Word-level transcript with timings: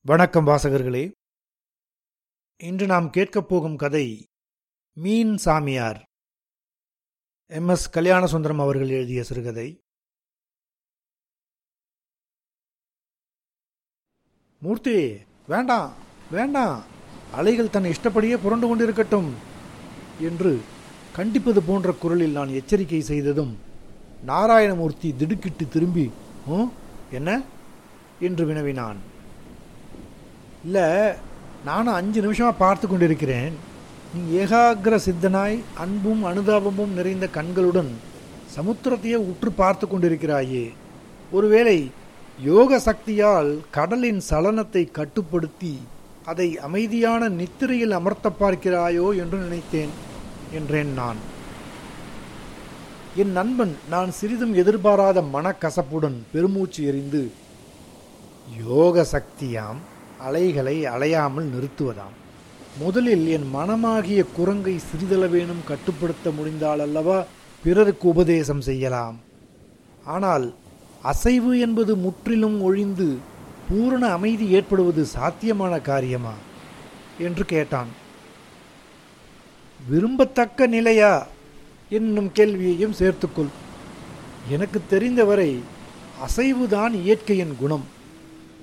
வணக்கம் 0.00 0.46
வாசகர்களே. 0.46 1.10
இன்று 2.56 2.86
நாம் 2.86 3.10
கேட்கப் 3.10 3.48
போகும் 3.48 3.76
கதை 3.76 4.26
மீன் 4.92 5.36
சாமியார். 5.36 6.04
எம். 7.46 7.68
எஸ். 7.68 7.98
கல்யாணசுந்தரம் 7.98 8.60
அவர்கள் 8.60 8.88
எழுதிய 8.88 9.22
சிறுகதை. 9.22 9.80
மூர்த்தி 14.60 15.18
வேண்டாம் 15.48 15.92
வேண்டாம். 16.30 16.84
அலைகள் 17.32 17.70
தன் 17.70 17.84
இஷ்டப்படியே 17.84 18.42
புரண்டு 18.42 18.66
கொண்டிருக்கட்டும் 18.66 19.32
என்று 20.20 20.60
கண்டிப்பது 21.14 21.62
போன்ற 21.62 21.92
குரலில் 21.92 22.32
நான் 22.32 22.48
எச்சரிக்கை 22.48 23.00
செய்ததும் 23.00 23.58
நாராயணமூர்த்தி 24.26 25.16
திடுக்கிட்டு 25.16 25.68
திரும்பி 25.68 26.10
என்ன? 27.12 27.42
என்று 28.20 28.46
வினவினான். 28.46 29.16
இல்லை 30.66 30.86
நானும் 31.68 31.98
அஞ்சு 32.00 32.18
நிமிஷமாக 32.24 32.60
பார்த்து 32.64 32.86
கொண்டிருக்கிறேன். 32.86 33.54
நீ 34.12 34.20
ஏகாகிர 34.42 34.94
சித்தனாய் 35.06 35.56
அன்பும் 35.84 36.22
அனுதாபமும் 36.30 36.92
நிறைந்த 36.98 37.26
கண்களுடன் 37.38 37.90
சமுத்திரத்தையே 38.56 39.18
உற்று 39.30 39.50
பார்த்து 39.62 39.86
கொண்டிருக்கிறாயே. 39.86 40.66
ஒருவேளை 41.36 41.78
யோக 42.50 42.78
சக்தியால் 42.88 43.50
கடலின் 43.76 44.20
சலனத்தை 44.30 44.82
கட்டுப்படுத்தி 44.98 45.74
அதை 46.32 46.48
அமைதியான 46.66 47.28
நித்திரையில் 47.40 47.96
அமர்த்த 47.98 48.28
பார்க்கிறாயோ 48.40 49.06
என்று 49.22 49.38
நினைத்தேன் 49.44 49.92
என்றேன் 50.58 50.92
நான். 51.00 51.20
என் 53.22 53.32
நண்பன் 53.38 53.74
நான் 53.92 54.10
சிறிதும் 54.18 54.54
எதிர்பாராத 54.62 55.18
மனக்கசப்புடன் 55.34 56.18
பெருமூச்சு 56.32 56.80
எறிந்து 56.90 57.22
யோக 58.66 59.04
சக்தியாம் 59.14 59.80
அலைகளை 60.18 60.84
அலையாமல் 60.84 61.48
நிறுத்துவதாம். 61.54 62.16
முதலில் 62.78 63.28
என் 63.28 63.48
மனமாகிய 63.54 64.24
குரங்கை 64.34 64.74
சிறிதளவேனும் 64.74 65.64
கட்டுப்படுத்த 65.64 66.30
முடிந்தால் 66.30 66.80
அல்லவா 66.80 67.24
பிறருக்கு 67.64 68.08
உபதேசம் 68.08 68.60
செய்யலாம். 68.60 69.16
ஆனால் 70.04 70.54
அசைவு 71.02 71.58
என்பது 71.58 71.96
முற்றிலும் 71.96 72.62
ஒழிந்து 72.62 73.16
பூரண 73.68 74.06
அமைதி 74.06 74.48
ஏற்படுவது 74.48 75.04
சாத்தியமான 75.04 75.80
காரியமா? 75.80 76.32
என்று 77.18 77.44
கேட்டான். 77.44 77.88
விரும்பத்தக்க 79.90 80.66
நிலையா? 80.66 81.26
என்னும் 81.88 82.32
கேள்வியையும் 82.32 82.94
சேர்த்துக்கொள். 82.98 83.48
எனக்கு 84.48 84.80
தெரிந்தவரை 84.88 85.60
அசைவுதான் 86.26 86.92
இயற்கையின் 86.92 87.56
குணம். 87.58 87.96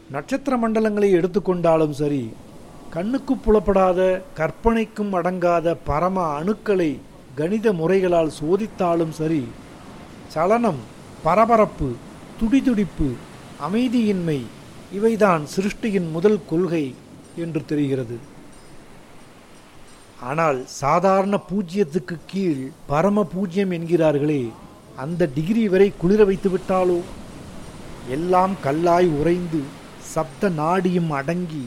நட்சத்திர 0.10 0.58
மண்டலங்களை 0.58 1.08
எடுத்துக்கொண்டாலும் 1.12 1.90
சரி 1.90 2.24
கண்ணுக்கு 2.90 3.34
புலப்படாத 3.36 4.22
கற்பனைக்கும் 4.34 5.14
அடங்காத 5.14 5.76
பரம 5.76 6.18
அணுக்களை 6.40 6.92
கணித 7.36 7.74
முறைகளால் 7.74 8.32
சோதித்தாலும் 8.40 9.10
சரி 9.10 9.44
சலனம் 10.28 10.82
பரபரப்பு 11.24 11.90
துடிதுடிப்பு 12.40 13.10
அமைதியின்மை 13.68 14.40
இவைதான் 14.94 15.44
சிருஷ்டியின் 15.56 16.12
முதல் 16.12 16.40
கொள்கை 16.46 16.86
என்று 17.36 17.66
தெரிகிறது. 17.66 18.18
ஆனால் 20.22 20.60
சாதாரண 20.66 21.36
பூஜ்யத்துக்கு 21.50 22.16
கீழ் 22.26 22.64
பரம 22.88 23.24
பூஜ்யம் 23.24 23.72
என்கிறார்களே 23.72 24.44
அந்த 24.96 25.30
டிகிரி 25.36 25.68
வரை 25.68 25.94
குளிர 25.98 26.24
வைத்து 26.26 26.50
விட்டாலோ 26.50 27.00
எல்லாம் 28.10 28.54
கல்லாய் 28.64 29.10
உறைந்து 29.20 29.62
சப்த 30.16 30.50
நாடியும் 30.60 31.10
அடங்கி 31.20 31.64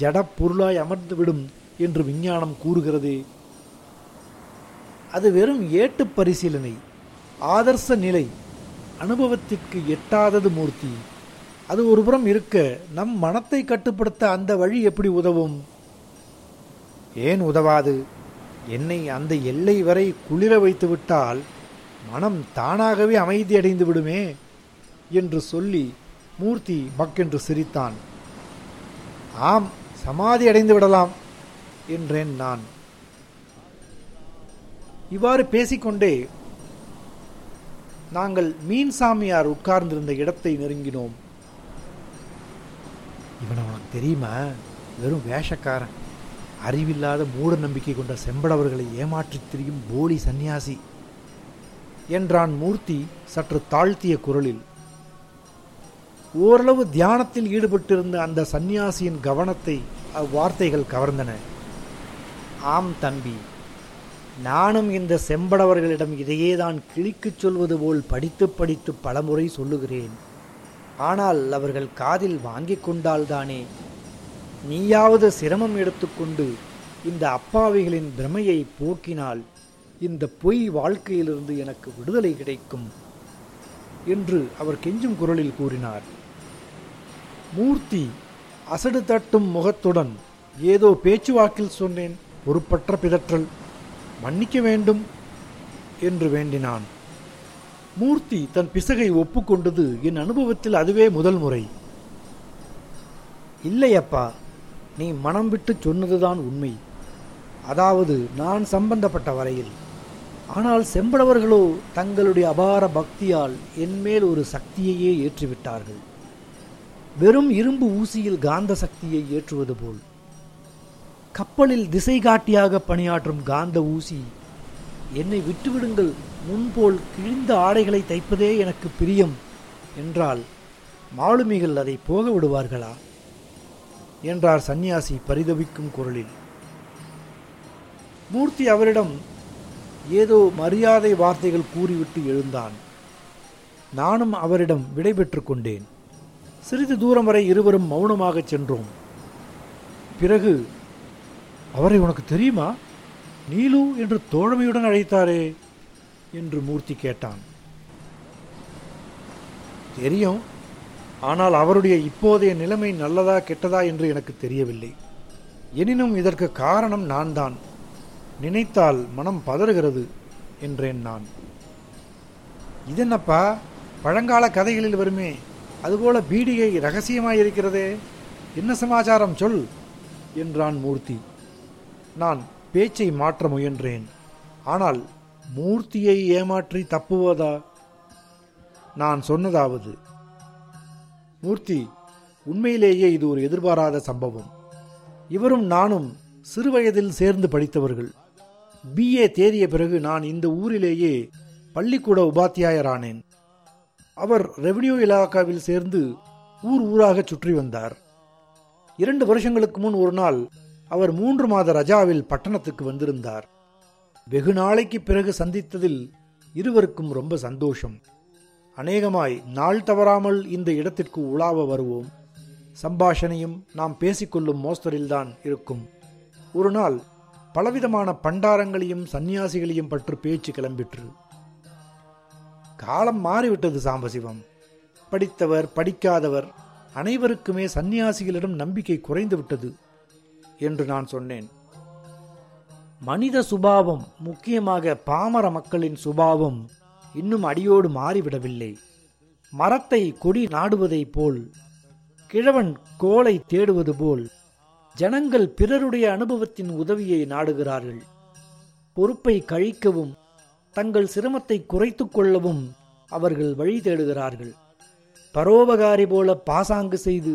ஜட 0.00 0.18
பொருளாய் 0.38 0.82
அமர்ந்துவிடும் 0.82 1.42
என்று 1.84 2.02
விஞ்ஞானம் 2.08 2.56
கூறுகிறது. 2.62 3.14
அது 5.16 5.28
வெறும் 5.36 5.62
ஏட்டு 5.82 6.02
பரிசீலனை 6.16 6.74
ஆதர்ச 7.56 7.96
நிலை 8.04 8.24
அனுபவத்திற்கு 9.02 9.78
எட்டாதது 9.94 10.48
மூர்த்தி. 10.58 10.92
அது 11.70 11.80
ஒருபுறம் 11.90 12.26
இருக்க 12.26 12.54
நம் 12.94 13.14
மனத்தை 13.18 13.60
கட்டுப்படுத்த 13.64 14.22
அந்த 14.36 14.50
வழி 14.60 14.78
எப்படி 14.90 15.08
உதவும்? 15.20 15.56
ஏன் 17.28 17.42
உதவாது? 17.50 17.94
என்னை 18.76 19.00
அந்த 19.16 19.32
எல்லை 19.52 19.76
வரை 19.88 20.06
குளிர 20.28 20.52
வைத்து 20.64 20.86
விட்டால் 20.88 21.40
மனம் 22.12 22.38
தானாகவே 22.58 23.16
அமைதியடைந்து 23.24 23.84
விடுமே 23.88 24.22
என்று 25.18 25.40
சொல்லி 25.52 25.84
மூர்த்தி 26.40 26.90
பக்கென்று 26.98 27.36
சிரித்தான். 27.36 27.92
ஆம் 29.38 29.68
சமாதி 30.04 30.48
அடைந்து 30.48 30.74
விடலாம் 30.74 31.08
என்றேன் 31.88 32.34
நான். 32.36 32.60
இவ்வாறு 35.10 35.44
பேசிக்கொண்டே 35.46 36.28
நாங்கள் 38.12 38.54
மீன் 38.66 38.90
சாமியார் 38.90 39.46
உட்கார்ந்திருந்த 39.46 40.14
இடத்தை 40.14 40.56
நெருங்கினோம். 40.56 41.14
இவனை 43.42 43.62
அவனுக்கு 43.62 43.92
தெரியுமா? 43.92 44.34
வெறும் 45.00 45.22
வேஷக்காரன். 45.30 45.94
அறிவில்லாத 46.64 47.24
மூட 47.38 47.56
நம்பிக்கை 47.56 47.94
கொண்ட 47.94 48.14
செம்படவர்களை 48.14 48.86
ஏமாற்றித் 48.98 49.48
திரியும் 49.50 49.82
போலி 49.92 50.16
சந்நியாசி 50.16 50.80
என்றான் 52.08 52.56
மூர்த்தி 52.56 53.06
சற்று 53.24 53.62
தாழ்த்திய 53.68 54.16
குரலில். 54.16 54.60
ஓரளவு 56.34 56.90
தியானத்தில் 56.90 57.46
ஈடுபட்டிருந்த 57.46 58.16
அந்த 58.16 58.46
சந்நியாசியின் 58.52 59.20
கவனத்தை 59.20 59.80
அவ்வார்த்தைகள் 60.14 60.84
கவர்ந்தன. 60.90 61.30
ஆம் 62.62 62.92
தம்பி 63.00 63.34
நானும் 64.42 64.90
இந்த 64.90 65.20
செம்படவர்களிடம் 65.28 66.18
இதையே 66.18 66.56
தான் 66.56 66.82
கிழிக்குச் 66.94 67.38
சொல்வது 67.38 67.78
போல் 67.78 68.02
படித்து 68.08 68.48
படித்து 68.48 68.94
பலமுறை 68.94 69.48
சொல்லுகிறேன். 69.48 70.14
ஆனால் 70.96 71.52
அவர்கள் 71.52 71.88
காதில் 71.94 72.38
வாங்கிக் 72.42 72.88
கொண்டால்தானே. 72.88 73.64
நீயாவது 74.68 75.30
சிரமம் 75.30 75.76
எடுத்துக்கொண்டு 75.76 76.54
இந்த 77.04 77.30
அப்பாவிகளின் 77.30 78.12
பிரமையை 78.16 78.66
போக்கினால் 78.80 79.42
இந்த 80.00 80.26
பொய் 80.42 80.68
வாழ்க்கையிலிருந்து 80.68 81.58
எனக்கு 81.58 81.92
விடுதலை 81.98 82.36
கிடைக்கும் 82.36 82.88
என்று 84.06 84.48
அவர் 84.58 84.82
கெஞ்சும் 84.84 85.16
குரலில் 85.16 85.58
கூறினார். 85.58 86.18
மூர்த்தி 87.56 88.02
அசடு 88.68 89.00
தட்டும் 89.04 89.48
முகத்துடன் 89.48 90.12
ஏதோ 90.56 90.88
பேச்சுவாக்கில் 91.04 91.76
சொன்னேன் 91.78 92.14
பொறுப்பற்ற 92.44 92.98
பிதற்றல். 93.02 93.46
மன்னிக்க 94.22 94.60
வேண்டும் 94.60 95.02
என்று 96.08 96.28
வேண்டினான். 96.28 96.84
மூர்த்தி 98.00 98.48
தன் 98.52 98.70
பிசகை 98.74 99.08
ஒப்புக்கொண்டது 99.22 99.84
என் 100.08 100.16
அனுபவத்தில் 100.16 100.74
அதுவே 100.74 101.06
முதல் 101.08 101.38
முறை. 101.44 101.62
இல்லையப்பா 103.70 104.24
நீ 104.98 105.06
மனம் 105.26 105.48
விட்டு 105.48 105.76
சொன்னதுதான் 105.80 106.38
உண்மை. 106.48 106.72
அதாவது 107.66 108.16
நான் 108.36 108.64
சம்பந்தப்பட்ட 108.64 109.32
வரையில். 109.32 109.72
ஆனால் 110.56 110.84
செம்படவர்களோ 110.92 111.62
தங்களுடைய 111.98 112.48
அபார 112.48 112.90
பக்தியால் 112.98 113.56
என்மேல் 113.76 114.22
ஒரு 114.22 114.44
சக்தியையே 114.54 115.12
ஏற்றிவிட்டார்கள். 115.26 116.00
வெறும் 117.18 117.50
இரும்பு 117.50 117.86
ஊசியில் 117.86 118.38
காந்த 118.38 118.74
சக்தியை 118.74 119.32
ஏற்றுவது 119.32 119.74
போல். 119.74 120.00
கப்பலில் 121.32 121.88
திசை 121.88 122.18
காட்டியாக 122.18 122.78
பணியாற்றும் 122.78 123.42
காந்த 123.42 123.82
ஊசி 123.82 124.20
என்னை 125.12 125.40
விட்டுவிடுங்கள் 125.40 126.12
முன்போல் 126.46 126.98
கிழிந்த 127.16 127.58
ஆடைகளை 127.58 128.04
தைப்பதே 128.08 128.58
எனக்கு 128.58 128.90
பிரியம் 128.98 129.32
என்றால் 129.96 130.40
மாலுமிகள் 131.16 131.76
அதை 131.76 131.98
போக 132.06 132.30
விடுவார்களா? 132.30 132.92
என்றார் 134.22 134.60
சந்நியாசி 134.60 135.20
பரிதவிக்கும் 135.28 135.90
குரலில். 135.92 136.32
மூர்த்தி 138.30 138.68
அவரிடம் 138.68 139.10
ஏதோ 140.10 140.50
மரியாதை 140.56 141.14
வார்த்தைகள் 141.14 141.70
கூறிவிட்டு 141.74 142.26
எழுந்தான். 142.26 142.72
நானும் 143.94 144.32
அவரிடம் 144.32 144.86
விடைபெற்று 144.96 145.42
கொண்டேன். 145.42 145.98
சிறிது 146.60 146.98
தூரம் 146.98 147.24
வரை 147.24 147.46
இருவரும் 147.46 147.90
மௌனமாகச் 147.92 148.46
சென்றோம். 148.46 148.84
பிறகு 150.20 150.66
அவரை 151.74 151.98
உனக்கு 151.98 152.22
தெரியுமா? 152.24 152.74
நீலு 153.50 153.96
என்று 153.96 154.20
தோழமையுடன் 154.32 154.84
அழைத்தாரே 154.84 155.54
என்று 156.32 156.60
மூர்த்தி 156.60 156.94
கேட்டான். 156.94 157.38
தெரியும். 160.02 160.40
ஆனால் 161.20 161.52
அவருடைய 161.52 161.96
இப்போதைய 161.96 162.54
நிலைமை 162.54 162.92
நல்லதா 162.92 163.36
கெட்டதா 163.36 163.86
என்று 163.86 164.08
எனக்கு 164.08 164.34
தெரியவில்லை. 164.40 164.94
எனினும் 165.74 166.16
இதற்கு 166.16 166.52
காரணம் 166.52 167.02
நான் 167.02 167.32
தான் 167.32 167.56
நினைத்தால் 168.40 169.06
மனம் 169.14 169.42
பதறுகிறது 169.46 170.06
என்றேன் 170.60 171.00
நான். 171.00 171.22
இதென்னப்பா? 172.90 173.56
பழங்கால 174.02 174.50
கதைகளில் 174.50 174.96
வருமே 174.96 175.34
அதுபோல 175.82 176.20
பீடிகை 176.20 176.70
ரகசியமாயிருக்கிறதே 176.86 177.96
என்ன 178.56 178.74
சமாச்சாரம் 178.74 179.36
சொல்? 179.36 179.66
என்றான் 180.34 180.78
மூர்த்தி. 180.78 181.20
நான் 182.16 182.40
பேச்சை 182.72 183.10
மாற்ற 183.10 183.48
முயன்றேன். 183.48 184.04
ஆனால் 184.64 185.04
மூர்த்தியை 185.56 186.24
ஏமாற்றி 186.24 186.86
தப்புவதா? 186.90 187.62
நான் 188.94 189.22
சொன்னதாவது 189.28 189.94
மூர்த்தி 191.40 191.88
உண்மையிலேயே 192.44 193.12
இது 193.12 193.28
ஒரு 193.28 193.42
எதிர்பாராத 193.42 193.98
சம்பவம். 193.98 194.50
இவரும் 195.28 195.64
நானும் 195.64 196.16
சிறுவயதில் 196.40 197.10
சேர்ந்து 197.10 197.48
படித்தவர்கள். 197.48 198.10
பிஏ 198.96 199.30
தேறிய 199.30 199.68
பிறகு 199.68 200.00
நான் 200.00 200.22
இந்த 200.22 200.48
ஊரிலேயே 200.48 201.30
பள்ளிக்கூட 201.72 202.30
உபாத்தியாயரானேன். 202.34 203.22
அவர் 204.14 204.50
ரெவென்யூ 204.50 204.94
இலாக்காவில் 205.04 205.66
சேர்ந்து 205.68 206.14
ஊர் 206.62 206.80
ஊராக 206.80 207.22
சுற்றி 207.26 207.52
வந்தார். 207.52 207.96
இரண்டு 208.96 209.26
வருஷங்களுக்கு 209.26 209.80
முன் 209.80 209.92
ஒரு 209.92 210.12
நாள் 210.12 210.48
அவர் 210.88 211.12
மூன்று 211.12 211.46
மாத 211.46 211.72
ரஜாவில் 211.72 212.20
பட்டணத்துக்கு 212.20 212.84
வந்திருந்தார். 212.84 213.48
வெகு 214.28 214.52
நாளைக்கு 214.52 215.00
பிறகு 215.00 215.34
சந்தித்ததில் 215.38 216.10
இருவருக்கும் 216.52 217.12
ரொம்ப 217.12 217.36
சந்தோஷம். 217.36 218.00
அநேகமாய் 218.76 219.42
நாள் 219.52 219.82
தவறாமல் 219.82 220.48
இந்த 220.48 220.72
இடத்திற்கு 220.72 221.30
உலாவ 221.30 221.64
வருவோம். 221.64 222.08
சம்பாஷணையும் 222.82 223.60
நாம் 223.74 223.96
பேசிக்கொள்ளும் 224.00 224.64
மோஸ்தரில்தான் 224.64 225.34
இருக்கும். 225.44 225.88
ஒரு 226.52 226.70
நாள் 226.70 227.00
பலவிதமான 227.52 228.14
பண்டாரங்களையும் 228.22 229.06
சந்நியாசிகளையும் 229.12 229.88
பற்றி 229.88 230.14
பேச்சு 230.14 230.52
கிளம்பிற்று. 230.52 231.08
காலம் 232.84 233.20
மாறிவிட்டது 233.20 233.78
சாம்பசிவம். 233.84 234.40
படித்தவர் 235.10 235.66
படிக்காதவர் 235.76 236.48
அனைவருக்குமே 236.94 237.64
சந்நியாசிகளிடம் 237.74 238.60
நம்பிக்கை 238.62 238.96
குறைந்துவிட்டது 239.08 239.70
என்று 240.58 240.84
நான் 240.84 241.06
சொன்னேன். 241.06 241.48
மனித 243.00 243.42
சுபாவம் 243.42 244.04
முக்கியமாக 244.18 244.94
பாமர 244.94 245.50
மக்களின் 245.50 245.96
சுபாவம் 245.96 246.58
இன்னும் 247.14 247.42
அடியோடு 247.42 247.88
மாறிவிடவில்லை. 247.88 248.72
மரத்தை 249.52 250.02
கொடி 250.18 250.42
நாடுவதைப் 250.46 251.12
போல் 251.12 251.40
கிழவன் 252.30 252.72
கோலை 252.98 253.34
தேடுவது 253.52 253.94
போல் 253.98 254.24
ஜனங்கள் 254.96 255.48
பிறருடைய 255.58 256.06
அனுபவத்தின் 256.12 256.70
உதவியை 256.82 257.20
நாடுகிறார்கள். 257.26 258.00
பொறுப்பை 258.96 259.36
கழிக்கவும் 259.42 260.12
தங்கள் 260.76 261.12
சிரமத்தை 261.14 261.66
குறைத்துக் 261.66 262.14
கொள்ளவும் 262.14 262.62
அவர்கள் 263.08 263.54
வழி 263.54 263.78
தேடுகிறார்கள். 263.80 264.52
பரோபகாரி 265.34 266.06
போல 266.08 266.34
பாசாங்கு 266.34 266.98
செய்து 266.98 267.32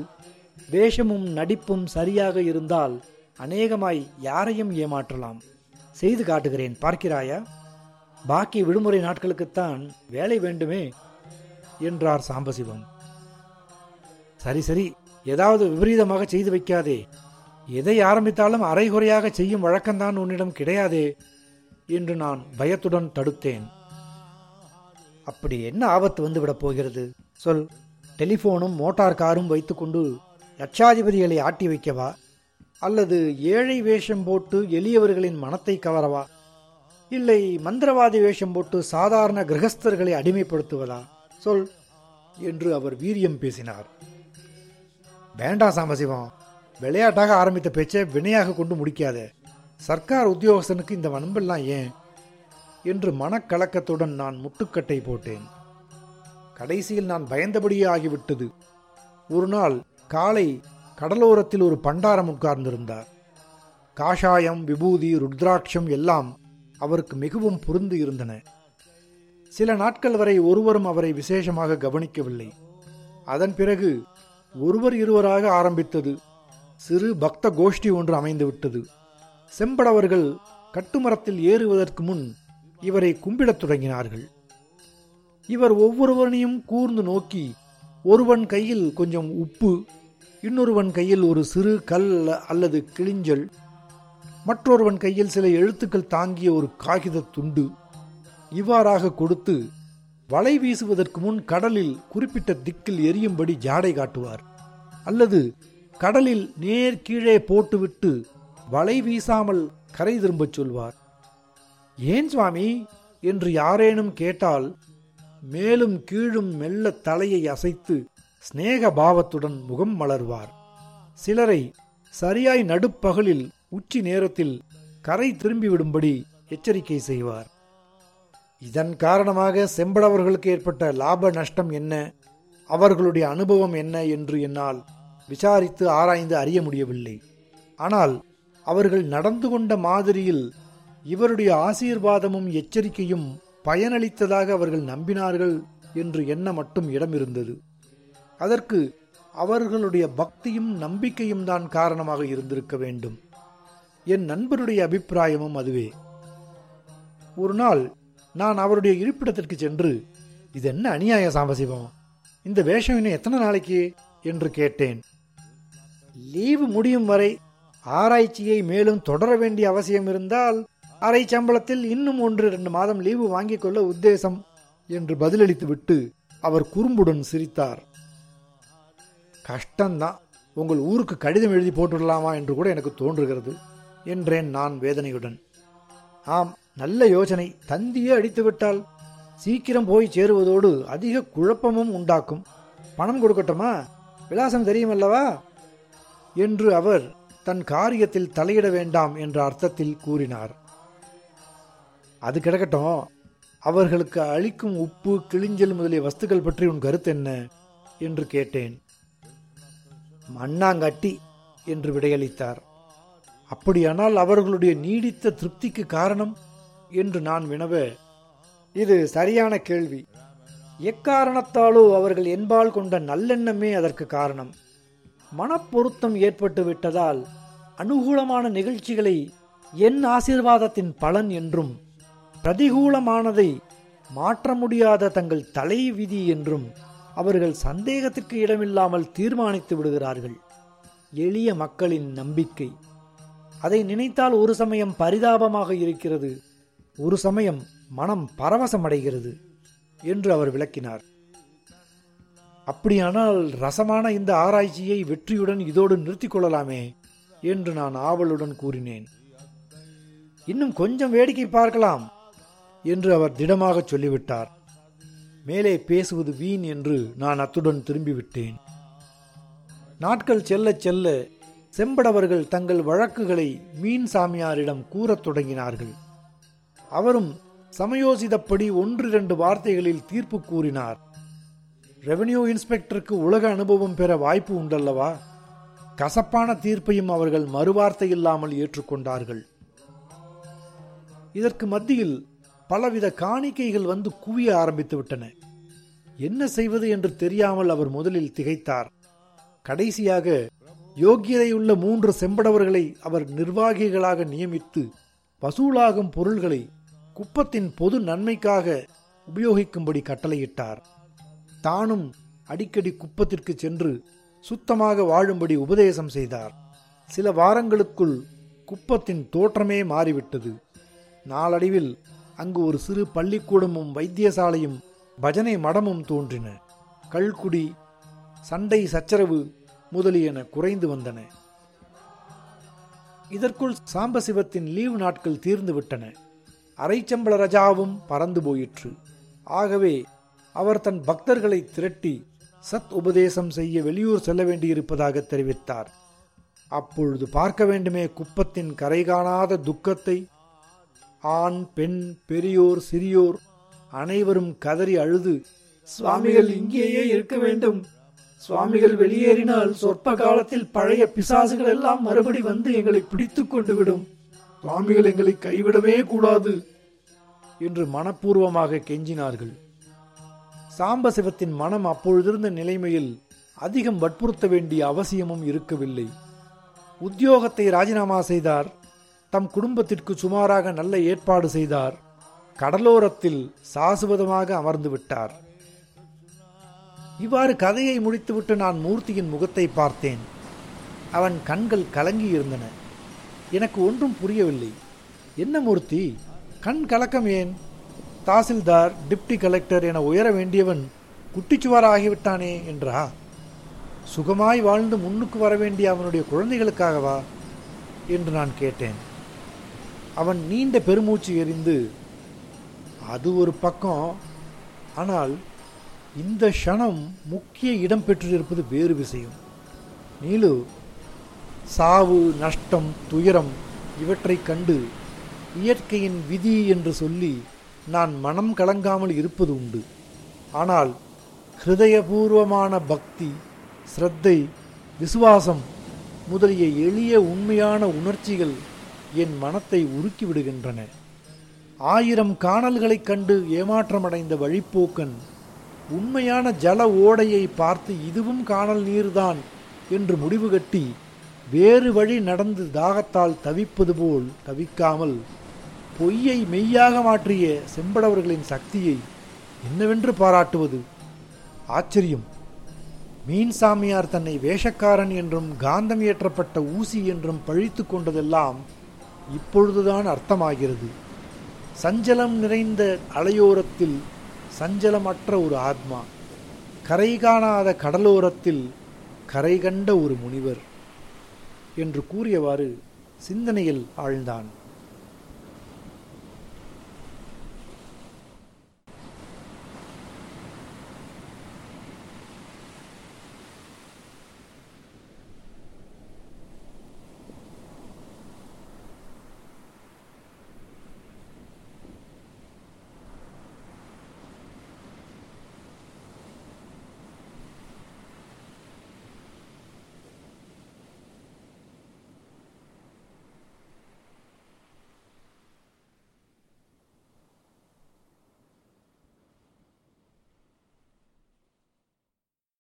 வேஷமும் 0.70 1.28
நடிப்பும் 1.30 1.86
சரியாக 1.86 2.42
இருந்தால் 2.42 2.96
அநேகமாய் 3.40 4.02
யாரையும் 4.20 4.72
ஏமாற்றலாம். 4.84 5.40
செய்து 5.92 6.24
காட்டுகிறேன் 6.24 6.78
பார்க்கிறாயா? 6.82 7.40
பாக்கி 8.26 8.64
விடுமுறை 8.64 9.00
நாட்களுக்குத்தான் 9.00 9.90
வேலை 10.10 10.40
வேண்டுமே 10.40 10.84
என்றார் 11.80 12.26
சாம்பசிவம். 12.30 12.84
சரி 14.36 14.62
சரி 14.62 14.88
ஏதாவது 15.26 15.64
விபரீதமாக 15.70 16.26
செய்து 16.26 16.52
வைக்காதே. 16.56 17.00
எதை 17.68 18.02
ஆரம்பித்தாலும் 18.02 18.62
அரைகுறையாக 18.62 19.30
செய்யும் 19.30 19.64
வழக்கம்தான் 19.64 20.16
உன்னிடம் 20.16 20.58
கிடையாதே 20.60 21.06
என்று 21.88 22.16
நான் 22.16 22.46
பயத்துடன் 22.58 23.12
தடுத்தேன். 23.16 23.64
அப்படி 25.26 25.64
என்ன 25.64 25.88
ஆபத்து 25.88 26.30
வந்துவிடப் 26.30 26.60
போகிறது? 26.60 27.12
சொல். 27.38 27.68
டெலிஃபோனும் 28.18 28.76
மோட்டார் 28.76 29.16
காரும் 29.16 29.48
வைத்துக்கொண்டு 29.48 30.18
லட்சாதிபதிகளை 30.58 31.40
ஆட்டி 31.40 31.68
வைக்கவா? 31.68 32.14
அல்லது 32.80 33.40
ஏழை 33.40 33.82
வேஷம் 33.82 34.24
போட்டு 34.24 34.62
எளியவர்களின் 34.62 35.38
மனத்தை 35.38 35.80
கவரவா? 35.80 36.26
இல்லை 37.10 37.58
மந்திரவாதி 37.58 38.22
வேஷம் 38.22 38.52
போட்டு 38.52 38.84
சாதாரண 38.84 39.44
கிரகஸ்தர்களை 39.44 40.14
அடிமைப்படுத்துவதா? 40.14 41.06
சொல் 41.40 41.72
என்று 42.40 42.74
அவர் 42.74 43.02
வீரியம் 43.02 43.38
பேசினார். 43.38 43.86
வேண்டாம் 45.38 45.76
சாம்பசிவம். 45.76 46.30
விளையாட்டாக 46.80 47.34
ஆரம்பித்த 47.34 47.70
பேச்சை 47.70 48.02
வினையாக 48.02 48.56
கொண்டு 48.56 48.76
முடிக்காதே. 48.76 49.30
சர்க்கார் 49.76 50.30
உத்தியோகஸ்தனுக்கு 50.30 50.92
இந்த 50.92 51.10
வன்பெல்லாம் 51.10 51.64
ஏன்? 51.64 51.92
என்று 52.84 53.12
மனக்கலக்கத்துடன் 53.12 54.14
நான் 54.14 54.38
முட்டுக்கட்டை 54.38 55.04
போட்டேன். 55.06 55.42
கடைசியில் 56.54 57.06
நான் 57.06 57.28
பயந்தபடியே 57.30 57.88
ஆகிவிட்டது 57.90 58.52
ஒரு 59.30 59.48
நாள் 59.48 59.82
காலை 60.08 60.62
கடலோரத்தில் 61.00 61.64
ஒரு 61.64 61.80
பண்டாரம் 61.84 62.30
உட்கார்ந்திருந்தார். 62.30 63.06
காஷாயம் 64.00 64.64
விபூதி 64.64 65.16
ருத்ராட்சம் 65.16 65.90
எல்லாம் 65.90 66.38
அவருக்கு 66.78 67.18
மிகவும் 67.18 67.60
பொருந்து 67.68 67.94
இருந்தன. 67.94 68.42
சில 69.48 69.76
நாட்கள் 69.76 70.18
வரை 70.18 70.40
ஒருவரும் 70.40 70.86
அவரை 70.86 71.14
விசேஷமாக 71.14 71.78
கவனிக்கவில்லை. 71.78 72.54
அதன் 73.26 73.56
பிறகு 73.56 74.04
ஒருவர் 74.60 74.96
இருவராக 74.96 75.52
ஆரம்பித்தது. 75.52 76.18
சிறு 76.76 77.16
பக்த 77.16 77.50
கோஷ்டி 77.50 77.94
ஒன்று 77.94 78.26
அமைந்துவிட்டது. 78.26 78.86
செம்படவர்கள் 79.52 80.28
கட்டுமரத்தில் 80.74 81.40
ஏறுவதற்கு 81.40 82.04
முன் 82.04 82.36
இவரை 82.82 83.18
கும்பிடத் 83.26 83.62
தொடங்கினார்கள். 83.62 84.26
இவர் 85.50 85.72
ஒவ்வொருவனையும் 85.72 86.66
கூர்ந்து 86.66 87.04
நோக்கி 87.04 87.56
ஒருவன் 88.04 88.46
கையில் 88.46 88.94
கொஞ்சம் 88.94 89.30
உப்பு 89.36 89.72
இன்னொருவன் 90.44 90.92
கையில் 90.92 91.22
ஒரு 91.22 91.44
சிறு 91.44 91.84
கல் 91.84 92.10
அல்லது 92.48 92.88
கிளிஞ்சல் 92.98 93.46
மற்றொருவன் 94.46 94.98
கையில் 94.98 95.30
சில 95.30 95.48
எழுத்துக்கள் 95.48 96.08
தாங்கிய 96.08 96.54
ஒரு 96.54 96.68
காகித 96.78 97.24
துண்டு 97.32 97.66
இவ்வாறாக 98.52 99.14
கொடுத்து 99.14 99.56
வலை 100.30 100.60
வீசுவதற்கு 100.60 101.20
முன் 101.20 101.46
கடலில் 101.46 102.00
குறிப்பிட்ட 102.10 102.54
திக்கில் 102.54 103.00
எரியும்படி 103.00 103.54
ஜாடை 103.66 103.94
காட்டுவார் 103.94 104.44
அல்லது 105.04 105.54
கடலில் 106.00 106.54
நேர் 106.60 107.02
கீழே 107.02 107.40
போட்டுவிட்டு 107.40 108.12
வலை 108.70 109.02
வீசாமல் 109.02 109.68
கரை 109.92 110.20
திரும்பச் 110.20 110.54
சொல்வார். 110.54 110.94
ஏன் 111.98 112.30
சுவாமி? 112.30 112.86
என்று 113.22 113.52
யாரேனும் 113.52 114.14
கேட்டால் 114.14 114.76
மேலும் 115.42 116.04
கீழும் 116.04 116.56
மெல்ல 116.56 116.90
தலையை 116.90 117.48
அசைத்து 117.48 118.06
சிநேக 118.38 118.92
பாவத்துடன் 118.92 119.62
முகம் 119.68 120.00
மலர்வார். 120.00 120.52
சிலரை 121.14 121.72
சரியாய் 122.10 122.64
நடுப்பகலில் 122.64 123.50
உச்சி 123.70 124.02
நேரத்தில் 124.02 124.62
கரை 125.02 125.32
திரும்பிவிடும்படி 125.32 126.24
எச்சரிக்கை 126.48 127.00
செய்வார். 127.00 127.48
இதன் 128.60 128.96
காரணமாக 128.96 129.70
செம்படவர்களுக்கு 129.78 130.48
ஏற்பட்ட 130.48 130.92
லாப 130.92 131.32
நஷ்டம் 131.32 131.70
என்ன? 131.70 132.14
அவர்களுடைய 132.68 133.30
அனுபவம் 133.30 133.74
என்ன? 133.74 134.04
என்று 134.04 134.42
என்னால் 134.42 134.84
விசாரித்து 135.28 135.90
ஆராய்ந்து 135.90 136.38
அறிய 136.38 136.62
முடியவில்லை. 136.62 137.22
ஆனால் 137.76 138.24
அவர்கள் 138.66 139.04
நடந்து 139.04 139.50
கொண்ட 139.50 139.78
மாதிரியில் 139.78 140.54
இவருடைய 141.04 141.52
ஆசீர்வாதமும் 141.56 142.50
எச்சரிக்கையும் 142.52 143.28
பயனளித்ததாக 143.66 144.48
அவர்கள் 144.50 144.84
நம்பினார்கள் 144.84 145.56
என்று 145.94 146.28
எண்ண 146.28 146.54
மட்டும் 146.54 146.90
இடம் 146.90 147.14
இருந்தது 147.14 147.54
அதற்கு 148.38 148.80
அவர்களுடைய 149.34 150.08
பக்தியும் 150.08 150.72
நம்பிக்கையும் 150.78 151.44
தான் 151.44 151.68
காரணமாக 151.68 152.26
இருந்திருக்க 152.26 152.78
வேண்டும். 152.78 153.20
என் 154.06 154.30
நண்பருடைய 154.30 154.80
அபிப்பிராயமும் 154.82 155.56
அதுவே. 155.56 155.94
ஒரு 157.36 157.54
நாள் 157.54 157.94
நான் 158.34 158.58
அவருடைய 158.58 158.98
இருப்பிடத்திற்கு 158.98 159.58
சென்று 159.58 160.06
இது 160.54 160.68
என்ன 160.68 160.98
அநியாய 160.98 161.28
சாம்பசிவம் 161.38 161.88
இந்த 162.44 162.62
வேஷம் 162.62 162.98
இன்னும் 162.98 163.12
எத்தனை 163.12 163.40
நாளைக்கு? 163.40 163.94
என்று 164.24 164.50
கேட்டேன். 164.50 165.00
லீவு 166.32 166.68
முடியும் 166.68 167.06
வரை 167.06 167.38
ஆராய்ச்சியை 167.86 168.64
மேலும் 168.64 169.02
தொடர 169.02 169.36
வேண்டிய 169.36 169.70
அவசியம் 169.70 170.08
இருந்தால் 170.08 170.66
அரை 171.00 171.24
சம்பளத்தில் 171.24 171.84
இன்னும் 171.84 172.20
ஒன்று 172.20 172.50
ரெண்டு 172.50 172.70
மாதம் 172.70 173.02
லீவு 173.02 173.28
வாங்கிக் 173.28 173.62
கொள்ள 173.62 173.82
உத்தேசம் 173.82 174.42
என்று 174.88 175.16
பதிலளித்துவிட்டு 175.16 176.10
அவர் 176.42 176.70
குறும்புடன் 176.70 177.20
சிரித்தார். 177.20 177.84
கஷ்டம்தான். 179.48 180.18
உங்கள் 180.54 180.78
ஊருக்கு 180.78 181.18
கடிதம் 181.18 181.52
எழுதி 181.52 181.70
போட்டுடலாமா 181.70 182.34
என்று 182.34 182.54
கூட 182.54 182.70
எனக்கு 182.70 182.94
தோன்றுகிறது 182.94 183.54
என்றேன் 184.04 184.50
நான் 184.50 184.80
வேதனையுடன். 184.80 185.42
ஆம் 186.26 186.56
நல்ல 186.76 187.06
யோசனை. 187.06 187.56
தந்தியே 187.68 188.14
அடித்துவிட்டால் 188.14 188.84
சீக்கிரம் 189.36 189.86
போய் 189.86 190.10
சேருவதோடு 190.14 190.84
அதிக 190.84 191.22
குழப்பமும் 191.22 191.94
உண்டாக்கும். 191.94 192.44
பணம் 192.96 193.24
கொடுக்கட்டுமா? 193.24 193.86
விலாசம் 194.30 194.66
தெரியுமல்லவா? 194.66 195.40
என்று 196.36 196.76
அவர் 196.76 197.16
தன் 197.46 197.64
காரியத்தில் 197.64 198.32
தலையிட 198.36 198.72
வேண்டாம் 198.72 199.16
என்ற 199.16 199.44
அர்த்தத்தில் 199.44 199.98
கூறினார். 200.04 200.56
அது 202.20 202.40
கிடக்கட்டும் 202.40 203.10
அவர்களுக்கு 203.60 204.22
அளிக்கும் 204.22 204.78
உப்பு 204.78 205.22
கிளிஞ்சல் 205.30 205.76
முதலிய 205.76 206.02
வஸ்துக்கள் 206.02 206.44
பற்றி 206.44 206.66
உன் 206.66 206.80
கருத்து 206.80 207.12
என்ன? 207.12 207.48
என்று 208.00 208.28
கேட்டேன். 208.28 208.84
மண்ணாங்கட்டி 210.40 211.18
என்று 211.66 211.94
விடையளித்தார். 211.94 212.58
அப்படியானால் 213.50 214.16
அவர்களுடைய 214.16 214.74
நீடித்த 214.74 215.30
திருப்திக்கு 215.30 215.86
காரணம்? 215.86 216.38
என்று 216.92 217.22
நான் 217.22 217.46
வினவ 217.50 217.96
இது 218.74 219.08
சரியான 219.08 219.58
கேள்வி. 219.58 220.08
எக்காரணத்தாலோ 220.82 221.96
அவர்கள் 221.96 222.26
என்பால் 222.26 222.72
கொண்ட 222.72 223.00
நல்லெண்ணமே 223.00 223.76
அதற்கு 223.76 224.06
காரணம். 224.06 224.54
மனப்பொருத்தம் 225.38 226.16
ஏற்பட்டு 226.26 226.64
விட்டதால் 226.64 227.22
அனுகூலமான 227.82 228.50
நிகழ்ச்சிகளை 228.50 229.16
என் 229.74 230.02
ஆசீர்வாதத்தின் 230.06 230.92
பலன் 231.04 231.30
என்றும் 231.40 231.72
பிரதிகூலமானதை 232.36 233.50
மாற்ற 234.10 234.54
முடியாத 234.54 235.10
தங்கள் 235.10 235.50
தலை 235.52 235.80
விதி 235.92 236.22
என்றும் 236.28 236.68
அவர்கள் 237.22 237.56
சந்தேகத்திற்கு 237.66 238.36
இடமில்லாமல் 238.38 239.12
தீர்மானித்து 239.12 239.74
விடுகிறார்கள். 239.78 240.36
எளிய 241.26 241.50
மக்களின் 241.56 242.08
நம்பிக்கை. 242.12 242.70
அதை 243.62 243.80
நினைத்தால் 243.84 244.36
ஒரு 244.42 244.54
சமயம் 244.62 244.94
பரிதாபமாக 244.98 245.70
இருக்கிறது 245.76 246.32
ஒரு 246.98 247.18
சமயம் 247.18 247.62
மனம் 247.90 248.26
பரவசமடைகிறது 248.38 249.32
என்று 250.04 250.30
அவர் 250.34 250.52
விளக்கினார். 250.52 251.04
அப்படியானால் 252.66 253.50
ரசமான 253.50 254.12
இந்த 254.12 254.38
ஆராய்ச்சியை 254.38 255.04
வெற்றியுடன் 255.04 255.60
இதோடு 255.60 255.98
நிறுத்திக் 255.98 256.30
கொள்ளலாமே 256.30 256.96
என்று 257.42 257.74
நான் 257.74 257.96
ஆவலுடன் 257.96 258.56
கூறினேன். 258.56 259.06
இன்னும் 260.46 260.74
கொஞ்சம் 260.74 261.12
வேடிக்கை 261.12 261.48
பார்க்கலாம் 261.48 262.12
என்று 262.84 263.14
அவர் 263.14 263.32
திடமாக 263.32 263.82
சொல்லிவிட்டார். 263.82 264.52
மேலே 265.46 265.80
பேசுவது 265.80 266.36
வீண் 266.36 266.62
என்று 266.62 267.14
நான் 267.18 267.40
அத்துடன் 267.40 267.84
திரும்பிவிட்டேன். 267.88 268.56
நாட்கள் 270.00 270.44
செல்ல 270.44 270.74
செல்ல 270.74 271.24
செம்படவர்கள் 271.78 272.48
தங்கள் 272.48 272.82
வழக்குகளை 272.82 273.62
மீன் 273.82 274.08
சாமியாரிடம் 274.14 274.88
கூறத் 274.88 275.28
தொடங்கினார்கள். 275.28 275.94
அவரும் 276.90 277.36
சமயோசிதப்படி 277.78 278.72
ஒன்று 278.72 279.08
இரண்டு 279.08 279.36
வார்த்தைகளில் 279.36 280.06
தீர்ப்பு 280.06 280.42
கூறினார். 280.42 281.05
ரெவென்யூ 282.08 282.42
இன்ஸ்பெக்டருக்கு 282.52 283.14
உலக 283.28 283.44
அனுபவம் 283.50 283.96
பெற 283.96 284.18
வாய்ப்பு 284.18 284.54
உண்டல்லவா? 284.62 285.12
கசப்பான 285.96 286.56
தீர்ப்பையும் 286.56 287.10
அவர்கள் 287.10 287.46
மறுவார்த்தை 287.46 288.10
இல்லாமல் 288.10 288.52
ஏற்றுக்கொண்டார்கள். 288.52 289.42
இதற்கு 291.34 291.68
மத்தியில் 291.68 292.26
பலவித 292.70 293.14
காணிக்கைகள் 293.22 293.82
வந்து 293.82 294.12
குவிய 294.26 294.58
ஆரம்பித்து 294.58 294.98
விட்டன. 294.98 295.24
என்ன 296.18 296.48
செய்வது 296.48 296.90
என்று 296.90 297.16
தெரியாமல் 297.16 297.70
அவர் 297.70 297.90
முதலில் 297.90 298.34
திகைத்தார். 298.38 298.90
கடைசியாக 299.62 300.50
யோக்கியதையுள்ள 300.98 301.72
மூன்று 301.76 302.14
செம்படவர்களை 302.20 302.96
அவர் 303.02 303.26
நிர்வாகிகளாக 303.30 304.26
நியமித்து 304.26 304.84
வசூலாகும் 305.42 306.10
பொருள்களை 306.10 306.70
குப்பத்தின் 307.16 307.72
பொது 307.76 308.00
நன்மைக்காக 308.00 308.84
உபயோகிக்கும்படி 309.28 310.02
கட்டளையிட்டார். 310.12 310.82
தானும் 311.66 312.14
அடிக்கடி 312.48 312.92
குப்பத்திற்கு 312.94 313.54
சென்று 313.58 313.92
சுத்தமாக 314.40 315.04
வாழும்படி 315.04 315.56
உபதேசம் 315.56 316.10
செய்தார். 316.10 316.54
சில 317.10 317.32
வாரங்களுக்குள் 317.32 318.16
குப்பத்தின் 318.66 319.24
தோற்றமே 319.36 319.86
மாறிவிட்டது. 319.86 320.52
நாளடைவில் 321.24 321.92
அங்கு 322.36 322.62
ஒரு 322.64 322.78
சிறு 322.78 323.04
பள்ளிக்கூடமும் 323.16 323.92
வைத்தியசாலையும் 323.98 324.78
பஜனை 325.22 325.58
மடமும் 325.58 326.04
தோன்றின. 326.06 326.48
கல்குடி 327.12 327.66
சண்டை 328.42 328.86
சச்சரவு 328.86 329.40
முதலியன 329.92 330.44
குறைந்து 330.56 330.88
வந்தன. 330.96 331.20
இதற்குள் 333.30 333.76
சாம்பசிவத்தின் 333.94 334.68
லீவு 334.78 334.98
நாட்கள் 334.98 335.44
தீர்ந்துவிட்டன. 335.46 336.04
அரைச்சம்பள 336.78 337.36
ரஜாவும் 337.44 337.96
பறந்து 338.08 338.42
போயிற்று. 338.42 338.92
ஆகவே 339.44 339.96
அவர் 340.60 340.84
தன் 340.86 341.00
பக்தர்களை 341.08 341.60
திரட்டி 341.76 342.14
சத் 342.72 342.92
உபதேசம் 343.00 343.50
செய்ய 343.50 343.82
வெளியூர் 343.82 344.26
செல்ல 344.28 344.42
வேண்டியிருப்பதாக 344.44 345.24
தெரிவித்தார். 345.32 345.90
அப்பொழுது 346.72 347.26
பார்க்க 347.30 347.66
வேண்டுமே 347.66 348.04
குப்பத்தின் 348.20 348.72
கரை 348.82 349.02
காணாத 349.04 349.58
துக்கத்தை. 349.68 350.18
ஆண் 351.22 351.60
பெண் 351.74 352.00
பெரியோர் 352.30 352.82
சிறியோர் 352.92 353.38
அனைவரும் 353.92 354.52
கதறி 354.58 354.96
அழுது 355.04 355.34
சுவாமிகள் 355.90 356.50
இங்கேயே 356.56 357.04
இருக்க 357.08 357.36
வேண்டும். 357.38 357.80
சுவாமிகள் 358.44 358.96
வெளியேறினால் 358.96 359.74
சொற்ப 359.82 360.16
காலத்தில் 360.16 360.72
பழைய 360.78 361.04
பிசாசுகள் 361.16 361.72
எல்லாம் 361.74 362.02
மறுபடி 362.02 362.42
வந்து 362.42 362.70
எங்களை 362.80 363.02
பிடித்துக் 363.12 363.52
கொண்டு 363.52 363.76
விடும். 363.76 364.04
சுவாமிகள் 364.64 365.10
எங்களை 365.12 365.36
கைவிடவே 365.40 365.98
கூடாது 366.14 366.54
என்று 367.62 367.86
மனப்பூர்வமாக 367.88 368.82
கெஞ்சினார்கள். 368.90 369.54
சாம்பசிவத்தின் 370.78 371.52
மனம் 371.52 371.86
அப்பொழுதிருந்த 371.86 372.50
நிலைமையில் 372.50 373.22
அதிகம் 373.54 373.98
வற்புறுத்த 373.98 374.48
வேண்டிய 374.48 374.88
அவசியமும் 374.88 375.46
இருக்கவில்லை. 375.46 376.10
உத்தியோகத்தை 377.02 377.70
ராஜினாமா 377.70 378.22
செய்தார். 378.22 378.72
தம் 379.30 379.52
குடும்பத்திற்கு 379.52 380.18
சுமாராக 380.18 380.72
நல்ல 380.72 381.00
ஏற்பாடு 381.00 381.50
செய்தார். 381.50 381.96
கடலோரத்தில் 382.60 383.54
சாசுவதமாக 383.76 384.52
அமர்ந்து 384.52 384.90
விட்டார். 384.90 385.34
இவ்வாறு 387.20 387.56
கதையை 387.56 388.00
முடித்துவிட்டு 388.00 388.56
நான் 388.56 388.80
மூர்த்தியின் 388.80 389.30
முகத்தை 389.30 389.68
பார்த்தேன். 389.68 390.20
அவன் 391.12 391.40
கண்கள் 391.44 391.90
கலங்கி 391.92 392.28
இருந்தன. 392.28 392.64
எனக்கு 393.52 393.86
ஒன்றும் 393.86 394.18
புரியவில்லை. 394.22 394.72
என்ன 395.36 395.60
மூர்த்தி? 395.60 396.18
கண் 396.60 396.86
கலக்கம் 396.86 397.28
ஏன்? 397.28 397.65
தாசில்தார் 398.26 398.92
டிப்டி 399.10 399.38
கலெக்டர் 399.38 399.84
என 399.84 400.02
உயர 400.02 400.32
வேண்டியவன் 400.32 400.92
குட்டிச்சுவார் 401.36 401.86
ஆகிவிட்டானே 401.86 402.66
என்றா? 402.66 403.10
சுகமாய் 404.16 404.62
வாழ்ந்து 404.62 404.98
முன்னுக்கு 404.98 405.40
வர 405.40 405.56
வேண்டிய 405.56 405.92
அவனுடைய 405.92 406.26
குழந்தைகளுக்காகவா 406.32 407.20
என்று 408.08 408.32
நான் 408.32 408.50
கேட்டேன். 408.60 409.14
அவன் 410.16 410.48
நீண்ட 410.48 410.80
பெருமூச்சு 410.80 411.38
எறிந்து 411.38 411.90
அது 413.10 413.38
ஒரு 413.38 413.54
பக்கம் 413.54 414.16
ஆனால் 414.96 415.38
இந்த 416.18 416.54
க்ஷணம் 416.66 417.08
முக்கிய 417.26 417.72
இடம் 417.72 418.06
பெற்றிருப்பது 418.06 418.64
வேறு 418.70 418.96
விஷயம். 418.96 419.44
நீலு 420.24 420.64
சாவு 421.64 422.34
நஷ்டம் 422.40 422.94
துயரம் 423.10 423.52
இவற்றைக் 424.02 424.46
கண்டு 424.46 424.86
இயற்கையின் 425.62 426.22
விதி 426.30 426.68
என்று 426.68 426.94
சொல்லி 426.94 427.42
நான் 427.88 428.20
மனம் 428.20 428.54
கலங்காமல் 428.56 429.10
இருப்பது 429.10 429.56
உண்டு. 429.56 429.82
ஆனால் 430.52 430.92
ஹிருதயபூர்வமான 431.66 432.80
பக்தி 432.88 433.32
ஸ்ரத்தை 433.86 434.46
விசுவாசம் 435.00 435.62
முதலிய 436.28 436.88
எளிய 436.88 437.22
உண்மையான 437.22 437.88
உணர்ச்சிகள் 437.88 438.54
என் 439.16 439.38
மனத்தை 439.38 439.86
உருக்கி 439.86 440.26
விடுகின்றன. 440.26 440.80
ஆயிரம் 441.78 442.38
காணல்களைக் 442.38 443.06
கண்டு 443.06 443.46
ஏமாற்றமடைந்த 443.50 444.36
வழிப்போக்கன் 444.36 445.16
உண்மையான 445.90 446.52
ஜல 446.52 446.82
ஓடையை 446.82 447.50
பார்த்து 447.56 448.08
இதுவும் 448.08 448.44
காணல் 448.44 448.84
நீர்தான் 448.84 449.38
என்று 449.90 450.18
முடிவு 450.18 450.50
கட்டி 450.50 450.94
வேறு 451.52 451.94
வழி 451.94 452.20
நடந்து 452.20 452.70
தாகத்தால் 452.74 453.36
தவிப்பது 453.44 453.94
போல் 453.94 454.32
தவிக்காமல் 454.48 455.18
பொய்யை 455.98 456.40
மெய்யாக 456.44 457.02
மாற்றிய 457.02 457.46
செம்படவர்களின் 457.74 458.48
சக்தியை 458.52 458.96
என்னவென்று 459.68 460.12
பாராட்டுவது? 460.14 460.80
ஆச்சரியம். 461.68 462.26
மீன் 463.28 463.52
சாமியார் 463.52 464.10
தன்னை 464.10 464.34
வேஷக்காரன் 464.38 465.14
என்றும் 465.16 465.48
காந்தம் 465.62 466.04
ஏற்றப்பட்ட 466.10 466.58
ஊசி 466.78 467.00
என்றும் 467.06 467.40
பழித்து 467.46 467.84
கொண்டதெல்லாம் 467.84 468.60
இப்பொழுதுதான் 469.34 470.08
அர்த்தமாகிறது. 470.08 470.90
சஞ்சலம் 471.84 472.36
நிறைந்த 472.44 472.82
அலையோரத்தில் 473.16 473.98
சஞ்சலமற்ற 474.60 475.32
ஒரு 475.46 475.58
ஆத்மா 475.70 476.02
கரை 476.84 477.18
காணாத 477.18 477.76
கடலோரத்தில் 477.82 478.64
கரை 479.26 479.56
கண்ட 479.60 479.90
ஒரு 479.98 480.16
முனிவர் 480.24 480.62
என்று 481.76 482.04
கூறியவாறு 482.08 482.70
சிந்தனையில் 483.18 483.84
ஆழ்ந்தான். 483.98 484.48